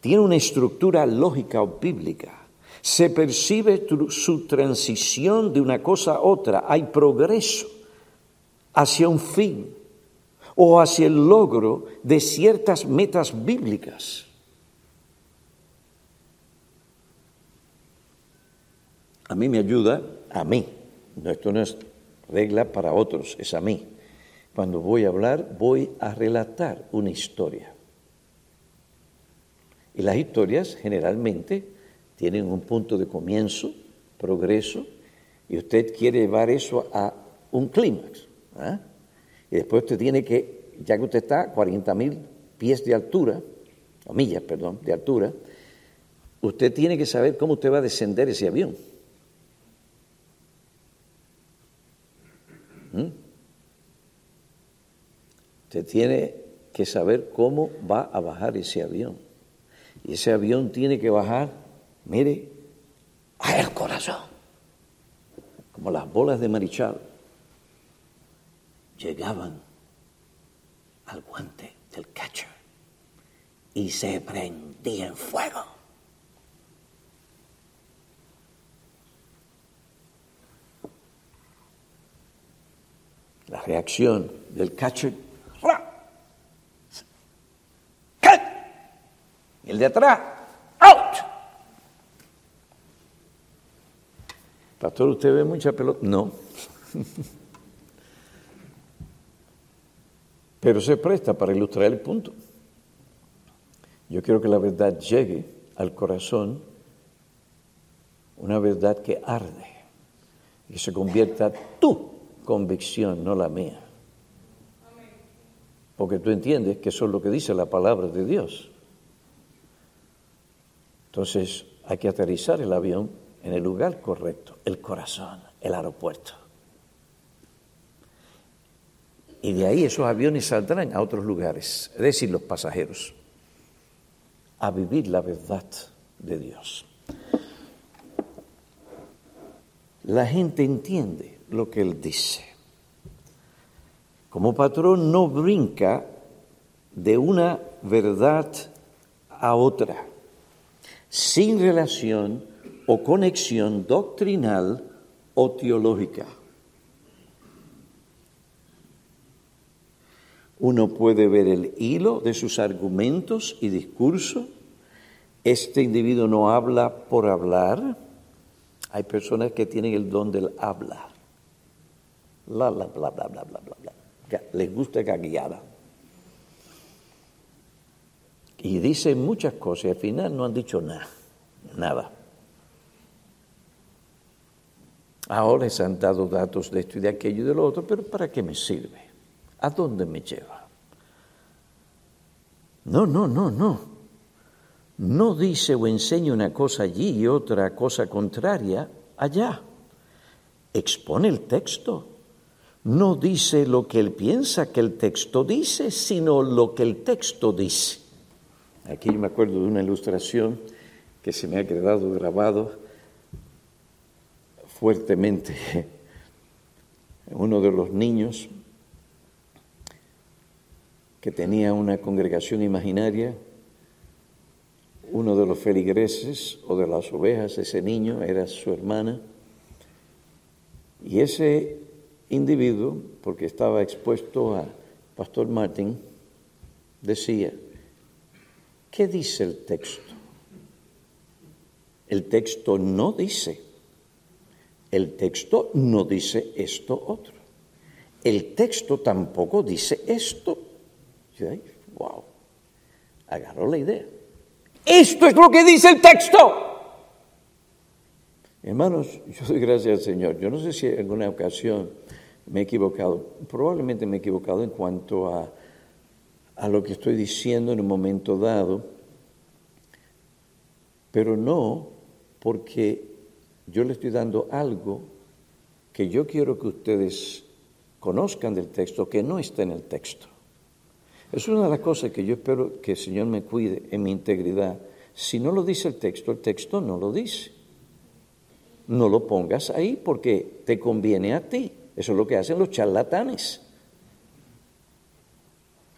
[0.00, 2.46] tiene una estructura lógica o bíblica.
[2.80, 7.68] Se percibe su transición de una cosa a otra, hay progreso
[8.74, 9.72] hacia un fin
[10.56, 14.26] o hacia el logro de ciertas metas bíblicas.
[19.32, 20.66] A mí me ayuda, a mí.
[21.24, 21.78] Esto no es
[22.28, 23.88] regla para otros, es a mí.
[24.54, 27.72] Cuando voy a hablar, voy a relatar una historia.
[29.94, 31.64] Y las historias generalmente
[32.16, 33.72] tienen un punto de comienzo,
[34.18, 34.84] progreso,
[35.48, 37.14] y usted quiere llevar eso a
[37.52, 38.26] un clímax.
[38.56, 38.80] ¿ah?
[39.50, 42.18] Y después usted tiene que, ya que usted está a 40 mil
[42.58, 43.40] pies de altura,
[44.04, 45.32] o millas, perdón, de altura,
[46.42, 48.76] usted tiene que saber cómo usted va a descender ese avión.
[52.92, 53.08] ¿Mm?
[55.64, 56.34] Usted tiene
[56.72, 59.18] que saber cómo va a bajar ese avión.
[60.04, 61.50] Y ese avión tiene que bajar,
[62.04, 62.48] mire,
[63.58, 64.22] el corazón.
[65.72, 67.00] Como las bolas de marichal
[68.98, 69.60] llegaban
[71.06, 72.48] al guante del catcher
[73.74, 75.64] y se prendía en fuego.
[83.52, 85.12] La reacción del catcher.
[89.64, 90.18] Y el de atrás,
[90.80, 91.14] ¡out!
[94.80, 96.00] Pastor, ¿usted ve mucha pelota?
[96.02, 96.32] No.
[100.58, 102.32] Pero se presta para ilustrar el punto.
[104.08, 105.44] Yo quiero que la verdad llegue
[105.76, 106.60] al corazón,
[108.38, 109.66] una verdad que arde
[110.68, 112.11] y se convierta tú
[112.44, 113.80] convicción, no la mía.
[115.96, 118.70] Porque tú entiendes que eso es lo que dice la palabra de Dios.
[121.06, 123.10] Entonces hay que aterrizar el avión
[123.42, 126.32] en el lugar correcto, el corazón, el aeropuerto.
[129.42, 133.14] Y de ahí esos aviones saldrán a otros lugares, es decir, los pasajeros,
[134.60, 135.64] a vivir la verdad
[136.20, 136.86] de Dios.
[140.04, 142.44] La gente entiende lo que él dice.
[144.30, 146.06] Como patrón no brinca
[146.94, 148.50] de una verdad
[149.28, 150.06] a otra,
[151.08, 152.44] sin relación
[152.86, 154.84] o conexión doctrinal
[155.34, 156.26] o teológica.
[160.58, 164.46] Uno puede ver el hilo de sus argumentos y discurso.
[165.42, 167.98] Este individuo no habla por hablar.
[168.90, 171.11] Hay personas que tienen el don del hablar.
[172.46, 173.92] La, bla, bla, bla, bla, bla, bla.
[174.52, 175.60] Les gusta gaguear.
[178.58, 181.08] Y dicen muchas cosas y al final no han dicho nada.
[181.76, 182.10] Nada.
[185.28, 188.02] Ahora les han dado datos de esto y de aquello y de lo otro, pero
[188.02, 189.00] ¿para qué me sirve?
[189.60, 190.66] ¿A dónde me lleva?
[192.84, 193.80] No, no, no, no.
[194.98, 199.60] No dice o enseña una cosa allí y otra cosa contraria allá.
[200.72, 202.11] Expone el texto.
[202.84, 207.52] No dice lo que él piensa que el texto dice, sino lo que el texto
[207.52, 208.00] dice.
[208.84, 210.58] Aquí me acuerdo de una ilustración
[211.22, 212.72] que se me ha quedado grabado
[214.66, 215.54] fuertemente.
[217.30, 218.48] Uno de los niños
[221.20, 223.32] que tenía una congregación imaginaria,
[225.12, 229.20] uno de los feligreses o de las ovejas, ese niño era su hermana,
[231.04, 231.78] y ese
[232.32, 234.66] individuo, porque estaba expuesto a
[235.14, 236.00] Pastor Martin,
[237.00, 237.52] decía,
[238.90, 240.12] ¿qué dice el texto?
[242.08, 243.60] El texto no dice,
[244.90, 247.34] el texto no dice esto otro,
[248.24, 250.72] el texto tampoco dice esto
[251.94, 252.24] wow,
[253.28, 254.04] agarró la idea.
[254.84, 256.38] Esto es lo que dice el texto.
[258.62, 260.38] Hermanos, yo doy gracias al Señor.
[260.38, 261.90] Yo no sé si en alguna ocasión
[262.46, 263.26] me he equivocado.
[263.48, 265.52] Probablemente me he equivocado en cuanto a,
[266.56, 268.84] a lo que estoy diciendo en un momento dado,
[271.10, 271.88] pero no
[272.38, 273.12] porque
[273.66, 275.02] yo le estoy dando algo
[275.92, 277.44] que yo quiero que ustedes
[278.00, 280.26] conozcan del texto que no está en el texto.
[281.30, 284.10] Es una de las cosas que yo espero que el Señor me cuide en mi
[284.10, 284.78] integridad.
[285.14, 287.52] Si no lo dice el texto, el texto no lo dice.
[288.88, 291.72] No lo pongas ahí porque te conviene a ti.
[291.96, 293.60] Eso es lo que hacen los charlatanes,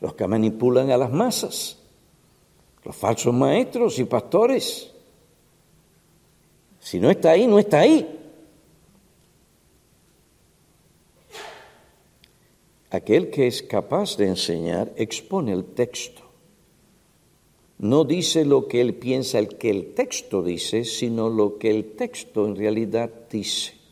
[0.01, 1.79] los que manipulan a las masas,
[2.85, 4.91] los falsos maestros y pastores.
[6.81, 8.21] Si no está ahí, no está ahí.
[12.91, 16.23] Aquel que es capaz de enseñar expone el texto.
[17.79, 21.97] No dice lo que él piensa el que el texto dice, sino lo que el
[21.97, 23.84] texto en realidad dice.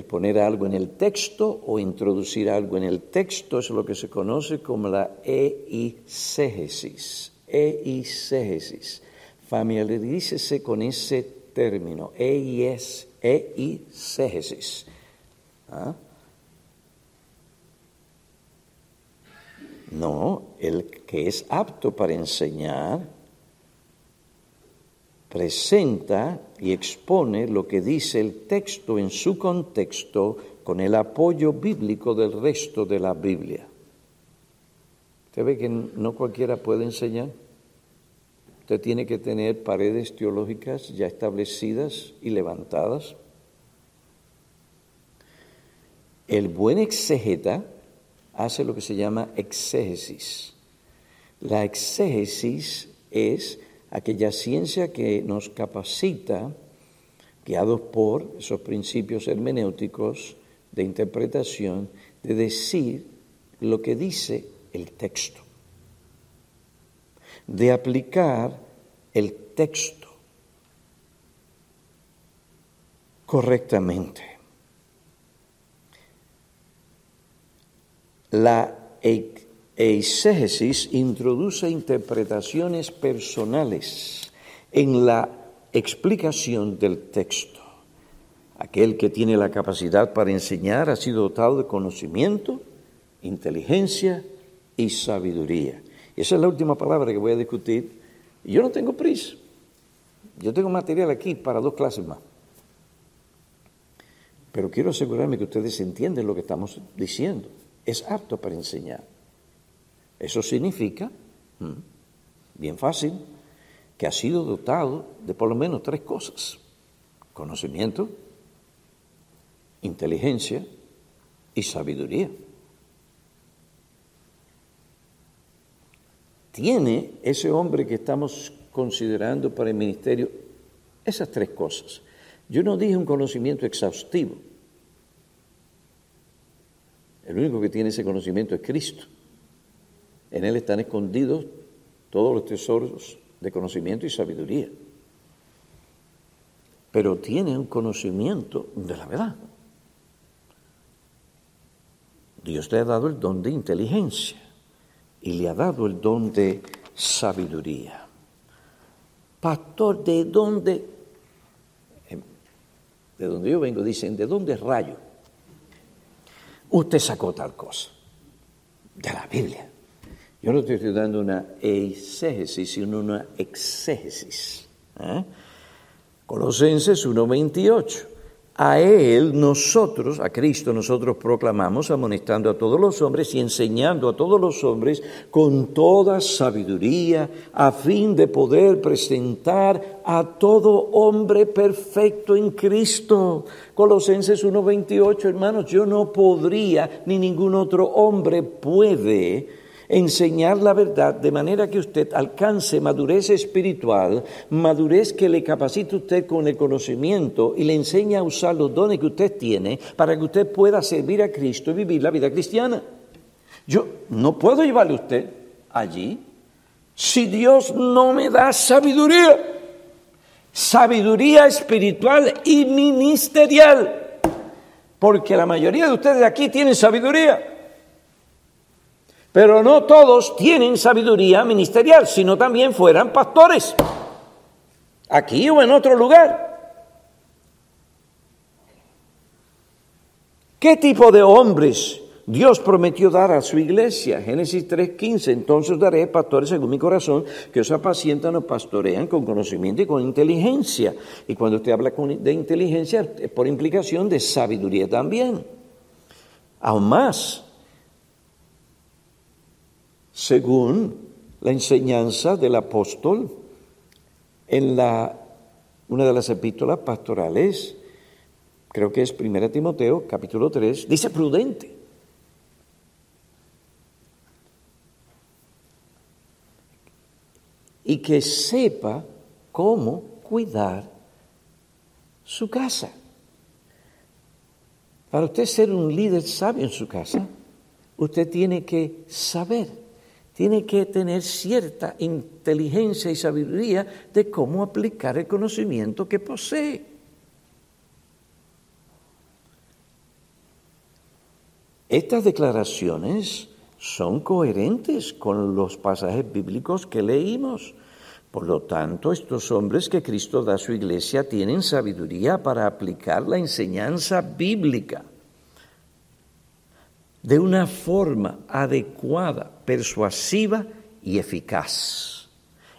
[0.00, 3.94] El poner algo en el texto o introducir algo en el texto es lo que
[3.94, 6.14] se conoce como la eisegesis.
[7.46, 9.02] Eisegesis.
[9.46, 14.86] Familiarícese con ese término, eis, eisegesis.
[15.68, 15.94] ¿Ah?
[19.90, 23.06] No, el que es apto para enseñar
[25.30, 32.14] presenta y expone lo que dice el texto en su contexto con el apoyo bíblico
[32.14, 33.66] del resto de la Biblia.
[35.28, 37.28] ¿Usted ve que no cualquiera puede enseñar?
[38.60, 43.14] Usted tiene que tener paredes teológicas ya establecidas y levantadas.
[46.26, 47.64] El buen exégeta
[48.34, 50.54] hace lo que se llama exégesis.
[51.40, 56.54] La exégesis es aquella ciencia que nos capacita,
[57.44, 60.36] guiados por esos principios hermenéuticos
[60.72, 61.88] de interpretación,
[62.22, 63.06] de decir
[63.60, 65.42] lo que dice el texto
[67.50, 68.56] de aplicar
[69.12, 70.08] el texto
[73.26, 74.22] correctamente.
[78.30, 78.72] La
[79.80, 84.30] eisegesis introduce interpretaciones personales
[84.72, 85.30] en la
[85.72, 87.60] explicación del texto.
[88.58, 92.60] Aquel que tiene la capacidad para enseñar ha sido dotado de conocimiento,
[93.22, 94.22] inteligencia
[94.76, 95.80] y sabiduría.
[96.14, 98.00] Esa es la última palabra que voy a discutir.
[98.44, 99.36] Y yo no tengo prisa.
[100.38, 102.18] Yo tengo material aquí para dos clases más.
[104.52, 107.48] Pero quiero asegurarme que ustedes entienden lo que estamos diciendo.
[107.86, 109.19] Es apto para enseñar.
[110.20, 111.10] Eso significa,
[112.54, 113.14] bien fácil,
[113.98, 116.58] que ha sido dotado de por lo menos tres cosas.
[117.32, 118.08] Conocimiento,
[119.82, 120.64] inteligencia
[121.54, 122.30] y sabiduría.
[126.60, 130.30] tiene ese hombre que estamos considerando para el ministerio
[131.04, 132.02] esas tres cosas.
[132.48, 134.36] Yo no dije un conocimiento exhaustivo.
[137.26, 139.04] El único que tiene ese conocimiento es Cristo.
[140.30, 141.46] En Él están escondidos
[142.10, 144.68] todos los tesoros de conocimiento y sabiduría.
[146.90, 149.36] Pero tiene un conocimiento de la verdad.
[152.42, 154.38] Dios le ha dado el don de inteligencia
[155.20, 156.62] y le ha dado el don de
[156.94, 158.06] sabiduría.
[159.40, 160.84] Pastor, ¿de dónde?
[162.08, 162.20] Em,
[163.18, 164.96] de donde yo vengo, dicen, ¿de dónde rayo?
[166.70, 167.90] Usted sacó tal cosa.
[168.94, 169.69] De la Biblia.
[170.42, 174.66] Yo no estoy dando una eisegesis, sino una exégesis.
[174.98, 175.22] ¿eh?
[176.24, 178.06] Colosenses 1.28.
[178.62, 184.16] A Él nosotros, a Cristo nosotros proclamamos, amonestando a todos los hombres y enseñando a
[184.16, 192.34] todos los hombres con toda sabiduría, a fin de poder presentar a todo hombre perfecto
[192.34, 193.44] en Cristo.
[193.74, 199.59] Colosenses 1.28, hermanos, yo no podría, ni ningún otro hombre puede
[199.90, 206.26] enseñar la verdad de manera que usted alcance madurez espiritual, madurez que le capacite usted
[206.26, 210.24] con el conocimiento y le enseña a usar los dones que usted tiene para que
[210.24, 212.82] usted pueda servir a Cristo y vivir la vida cristiana.
[213.66, 215.30] Yo no puedo llevarle a usted
[215.70, 216.18] allí
[216.94, 219.38] si Dios no me da sabiduría.
[220.52, 224.20] Sabiduría espiritual y ministerial.
[224.98, 227.59] Porque la mayoría de ustedes aquí tienen sabiduría.
[229.32, 233.74] Pero no todos tienen sabiduría ministerial, sino también fueran pastores,
[235.08, 236.50] aquí o en otro lugar.
[240.58, 244.20] ¿Qué tipo de hombres Dios prometió dar a su iglesia?
[244.20, 249.80] Génesis 3:15, entonces daré pastores según mi corazón, que os apacientan o pastorean con conocimiento
[249.80, 250.94] y con inteligencia.
[251.28, 255.46] Y cuando usted habla de inteligencia, es por implicación de sabiduría también.
[256.60, 257.44] Aún más,
[260.12, 261.08] según
[261.40, 263.30] la enseñanza del apóstol
[264.48, 265.18] en la,
[265.88, 267.76] una de las epístolas pastorales,
[268.68, 271.78] creo que es 1 Timoteo, capítulo 3, dice prudente.
[277.84, 279.04] Y que sepa
[279.50, 280.88] cómo cuidar
[282.24, 282.92] su casa.
[285.10, 287.26] Para usted ser un líder sabio en su casa,
[287.96, 289.79] usted tiene que saber
[290.40, 296.82] tiene que tener cierta inteligencia y sabiduría de cómo aplicar el conocimiento que posee.
[301.90, 307.74] Estas declaraciones son coherentes con los pasajes bíblicos que leímos.
[308.30, 313.28] Por lo tanto, estos hombres que Cristo da a su iglesia tienen sabiduría para aplicar
[313.28, 315.04] la enseñanza bíblica
[317.22, 320.66] de una forma adecuada, persuasiva
[321.00, 322.28] y eficaz,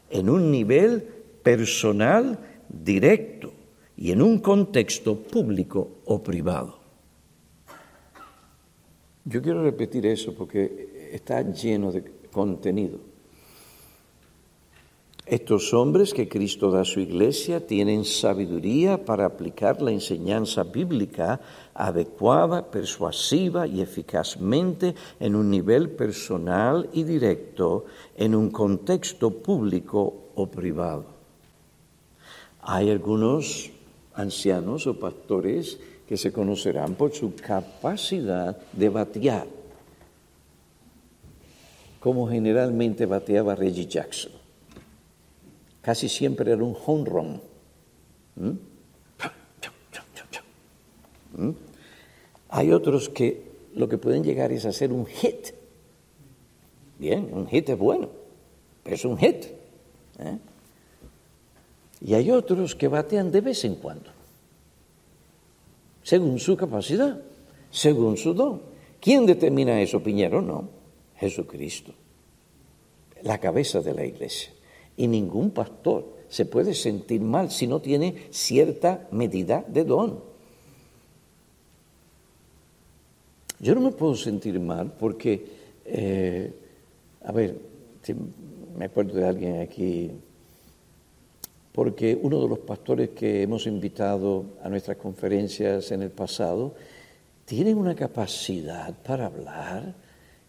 [0.09, 1.01] en un nivel
[1.41, 2.37] personal,
[2.67, 3.53] directo
[3.95, 6.79] y en un contexto público o privado.
[9.23, 12.99] Yo quiero repetir eso porque está lleno de contenido.
[15.31, 21.39] Estos hombres que Cristo da a su iglesia tienen sabiduría para aplicar la enseñanza bíblica
[21.73, 27.85] adecuada, persuasiva y eficazmente en un nivel personal y directo,
[28.17, 31.05] en un contexto público o privado.
[32.63, 33.71] Hay algunos
[34.13, 35.79] ancianos o pastores
[36.09, 39.47] que se conocerán por su capacidad de batear,
[42.01, 44.40] como generalmente bateaba Reggie Jackson
[45.81, 47.41] casi siempre era un home run.
[48.35, 48.71] ¿Mm?
[51.33, 51.51] ¿Mm?
[52.49, 55.53] Hay otros que lo que pueden llegar es hacer un hit.
[56.99, 58.09] Bien, un hit es bueno,
[58.83, 59.45] pero es un hit.
[60.19, 60.37] ¿eh?
[62.01, 64.09] Y hay otros que batean de vez en cuando,
[66.03, 67.21] según su capacidad,
[67.69, 68.61] según su don.
[68.99, 70.41] ¿Quién determina eso, Piñero?
[70.41, 70.67] No,
[71.17, 71.93] Jesucristo,
[73.23, 74.51] la cabeza de la iglesia.
[74.97, 80.19] Y ningún pastor se puede sentir mal si no tiene cierta medida de don.
[83.59, 85.45] Yo no me puedo sentir mal porque,
[85.85, 86.53] eh,
[87.23, 87.55] a ver,
[88.77, 90.09] me acuerdo de alguien aquí,
[91.71, 96.73] porque uno de los pastores que hemos invitado a nuestras conferencias en el pasado
[97.45, 99.93] tiene una capacidad para hablar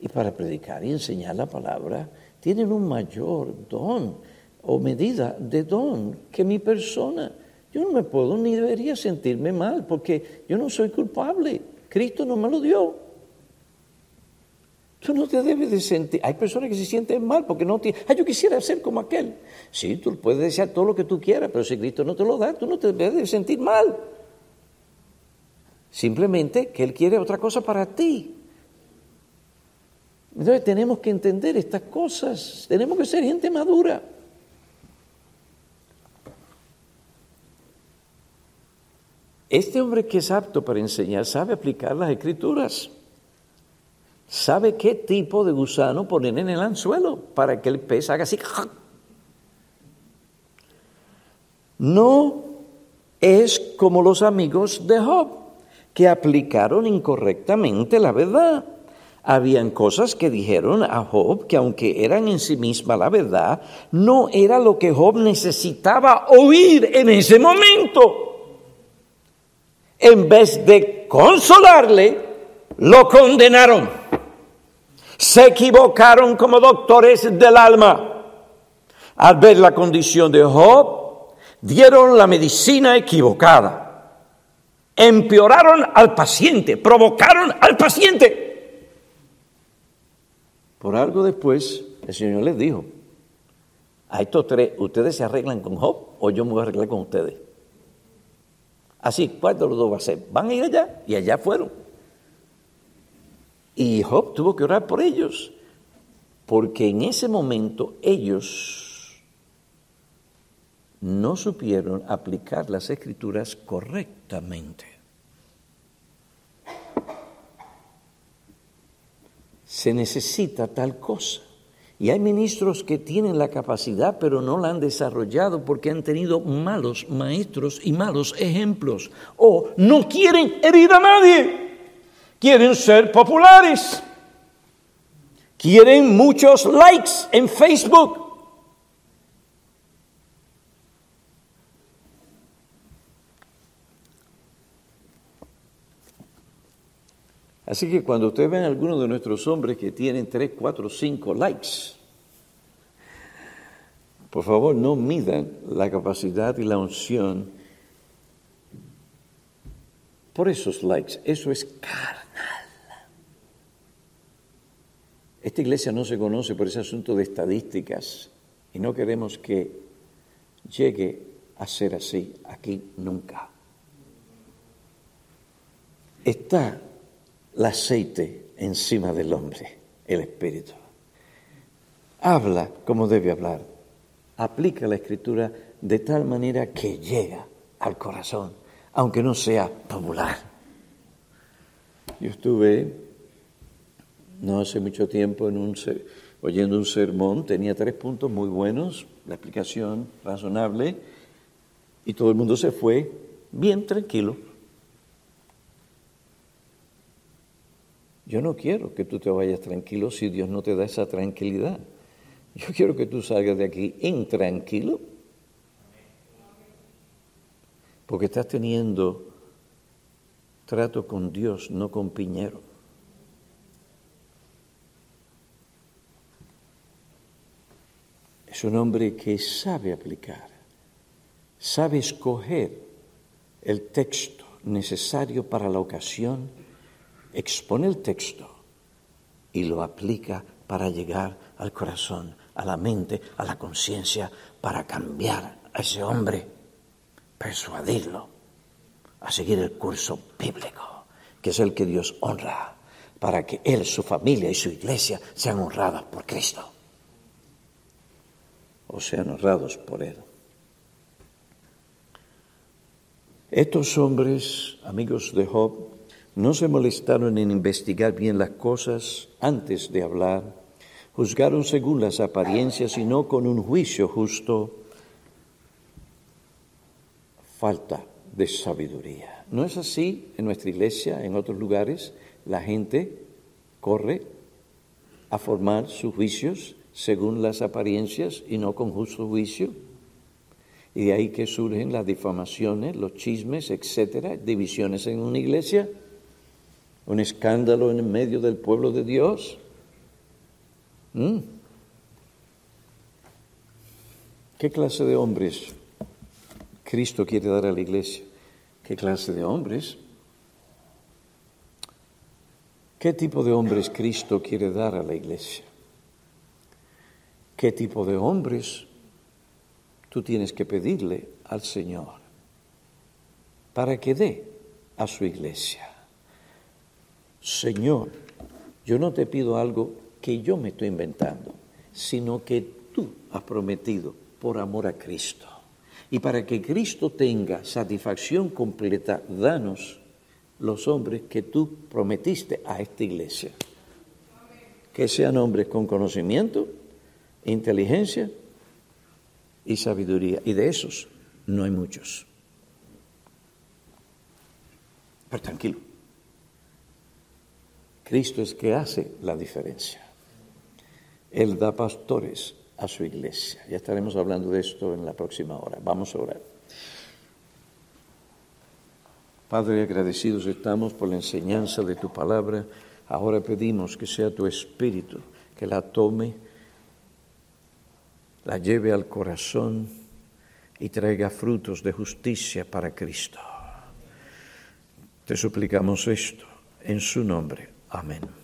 [0.00, 2.08] y para predicar y enseñar la palabra,
[2.40, 4.16] tienen un mayor don
[4.62, 7.32] o medida de don que mi persona.
[7.72, 11.60] Yo no me puedo ni debería sentirme mal porque yo no soy culpable.
[11.88, 12.94] Cristo no me lo dio.
[15.00, 16.20] Tú no te debes de sentir.
[16.22, 18.00] Hay personas que se sienten mal porque no tienen.
[18.06, 19.34] Ah, yo quisiera ser como aquel.
[19.70, 22.38] Sí, tú puedes desear todo lo que tú quieras, pero si Cristo no te lo
[22.38, 23.96] da, tú no te debes de sentir mal.
[25.90, 28.36] Simplemente que Él quiere otra cosa para ti.
[30.38, 32.66] Entonces tenemos que entender estas cosas.
[32.68, 34.02] Tenemos que ser gente madura.
[39.52, 42.90] Este hombre que es apto para enseñar sabe aplicar las escrituras
[44.32, 48.38] sabe qué tipo de gusano poner en el anzuelo para que el pez haga así.
[51.76, 52.44] No
[53.20, 55.28] es como los amigos de Job,
[55.92, 58.64] que aplicaron incorrectamente la verdad.
[59.22, 64.30] Habían cosas que dijeron a Job que aunque eran en sí misma la verdad, no
[64.32, 68.31] era lo que Job necesitaba oír en ese momento.
[70.02, 72.18] En vez de consolarle,
[72.76, 74.02] lo condenaron
[75.22, 78.24] se equivocaron como doctores del alma.
[79.14, 81.28] Al ver la condición de Job,
[81.60, 84.18] dieron la medicina equivocada.
[84.96, 88.90] Empeoraron al paciente, provocaron al paciente.
[90.80, 92.84] Por algo después, el Señor les dijo,
[94.08, 96.98] a estos tres, ¿ustedes se arreglan con Job o yo me voy a arreglar con
[96.98, 97.34] ustedes?
[99.02, 100.26] Así, ¿cuál de los dos va a ser?
[100.32, 101.70] Van a ir allá y allá fueron.
[103.74, 105.52] Y Job tuvo que orar por ellos,
[106.46, 109.20] porque en ese momento ellos
[111.00, 114.84] no supieron aplicar las escrituras correctamente.
[119.64, 121.40] Se necesita tal cosa.
[122.02, 126.40] Y hay ministros que tienen la capacidad, pero no la han desarrollado porque han tenido
[126.40, 129.10] malos maestros y malos ejemplos.
[129.36, 131.62] O no quieren herir a nadie
[132.42, 134.02] quieren ser populares,
[135.56, 138.21] quieren muchos likes en Facebook.
[147.72, 151.34] Así que cuando ustedes ven a algunos de nuestros hombres que tienen 3, 4, 5
[151.34, 151.68] likes,
[154.28, 157.50] por favor no midan la capacidad y la unción
[160.34, 161.22] por esos likes.
[161.24, 162.18] Eso es caro.
[165.40, 168.28] Esta iglesia no se conoce por ese asunto de estadísticas
[168.74, 169.80] y no queremos que
[170.68, 171.22] llegue
[171.56, 173.48] a ser así aquí nunca.
[176.22, 176.78] Está
[177.56, 180.72] el aceite encima del hombre, el espíritu.
[182.20, 183.60] Habla como debe hablar.
[184.36, 187.46] Aplica la escritura de tal manera que llega
[187.80, 188.52] al corazón,
[188.92, 190.36] aunque no sea popular.
[192.20, 193.12] Yo estuve
[194.42, 195.74] no hace mucho tiempo en un,
[196.42, 200.96] oyendo un sermón, tenía tres puntos muy buenos, la explicación razonable,
[202.04, 203.10] y todo el mundo se fue
[203.52, 204.36] bien tranquilo.
[208.32, 211.78] Yo no quiero que tú te vayas tranquilo si Dios no te da esa tranquilidad.
[212.54, 215.00] Yo quiero que tú salgas de aquí intranquilo,
[218.06, 219.34] porque estás teniendo
[220.64, 222.62] trato con Dios, no con Piñero.
[228.46, 230.48] Es un hombre que sabe aplicar,
[231.58, 232.80] sabe escoger
[233.60, 236.71] el texto necesario para la ocasión,
[237.32, 238.48] expone el texto
[239.52, 244.30] y lo aplica para llegar al corazón, a la mente, a la conciencia,
[244.60, 246.46] para cambiar a ese hombre,
[247.38, 248.28] persuadirlo
[249.20, 251.04] a seguir el curso bíblico,
[251.40, 252.74] que es el que Dios honra,
[253.18, 256.72] para que él, su familia y su iglesia sean honradas por Cristo
[258.92, 260.16] o sean honrados por Él.
[263.50, 265.88] Estos hombres, amigos de Job,
[266.34, 270.54] no se molestaron en investigar bien las cosas antes de hablar,
[271.12, 274.76] juzgaron según las apariencias y no con un juicio justo.
[277.58, 278.04] Falta
[278.34, 279.44] de sabiduría.
[279.50, 282.14] ¿No es así en nuestra iglesia, en otros lugares?
[282.46, 283.18] La gente
[283.80, 284.22] corre
[285.28, 289.70] a formar sus juicios según las apariencias y no con justo juicio.
[290.94, 295.88] Y de ahí que surgen las difamaciones, los chismes, etcétera, divisiones en una iglesia,
[297.06, 299.58] un escándalo en medio del pueblo de Dios.
[301.14, 301.38] ¿Mm?
[304.58, 305.74] ¿Qué clase de hombres
[306.84, 308.24] Cristo quiere dar a la iglesia?
[308.84, 309.98] ¿Qué clase de hombres?
[312.98, 315.64] ¿Qué tipo de hombres Cristo quiere dar a la iglesia?
[317.56, 318.86] ¿Qué tipo de hombres
[320.08, 322.14] tú tienes que pedirle al Señor
[323.74, 324.44] para que dé
[324.96, 325.91] a su iglesia?
[327.42, 328.10] Señor,
[328.86, 331.52] yo no te pido algo que yo me estoy inventando,
[331.92, 332.60] sino que
[332.94, 335.46] tú has prometido por amor a Cristo.
[336.08, 339.98] Y para que Cristo tenga satisfacción completa, danos
[340.60, 343.50] los hombres que tú prometiste a esta iglesia.
[344.92, 346.68] Que sean hombres con conocimiento,
[347.44, 348.30] inteligencia
[349.64, 350.40] y sabiduría.
[350.44, 351.08] Y de esos
[351.46, 352.24] no hay muchos.
[355.28, 355.91] Pero tranquilo.
[358.12, 359.98] Cristo es que hace la diferencia.
[361.30, 363.64] Él da pastores a su iglesia.
[363.70, 365.78] Ya estaremos hablando de esto en la próxima hora.
[365.82, 366.40] Vamos a orar.
[369.48, 372.66] Padre, agradecidos estamos por la enseñanza de tu palabra.
[373.08, 375.18] Ahora pedimos que sea tu espíritu
[375.56, 376.34] que la tome,
[378.44, 379.88] la lleve al corazón
[380.78, 383.40] y traiga frutos de justicia para Cristo.
[385.24, 386.44] Te suplicamos esto
[386.82, 387.71] en su nombre.
[387.92, 388.41] Amén.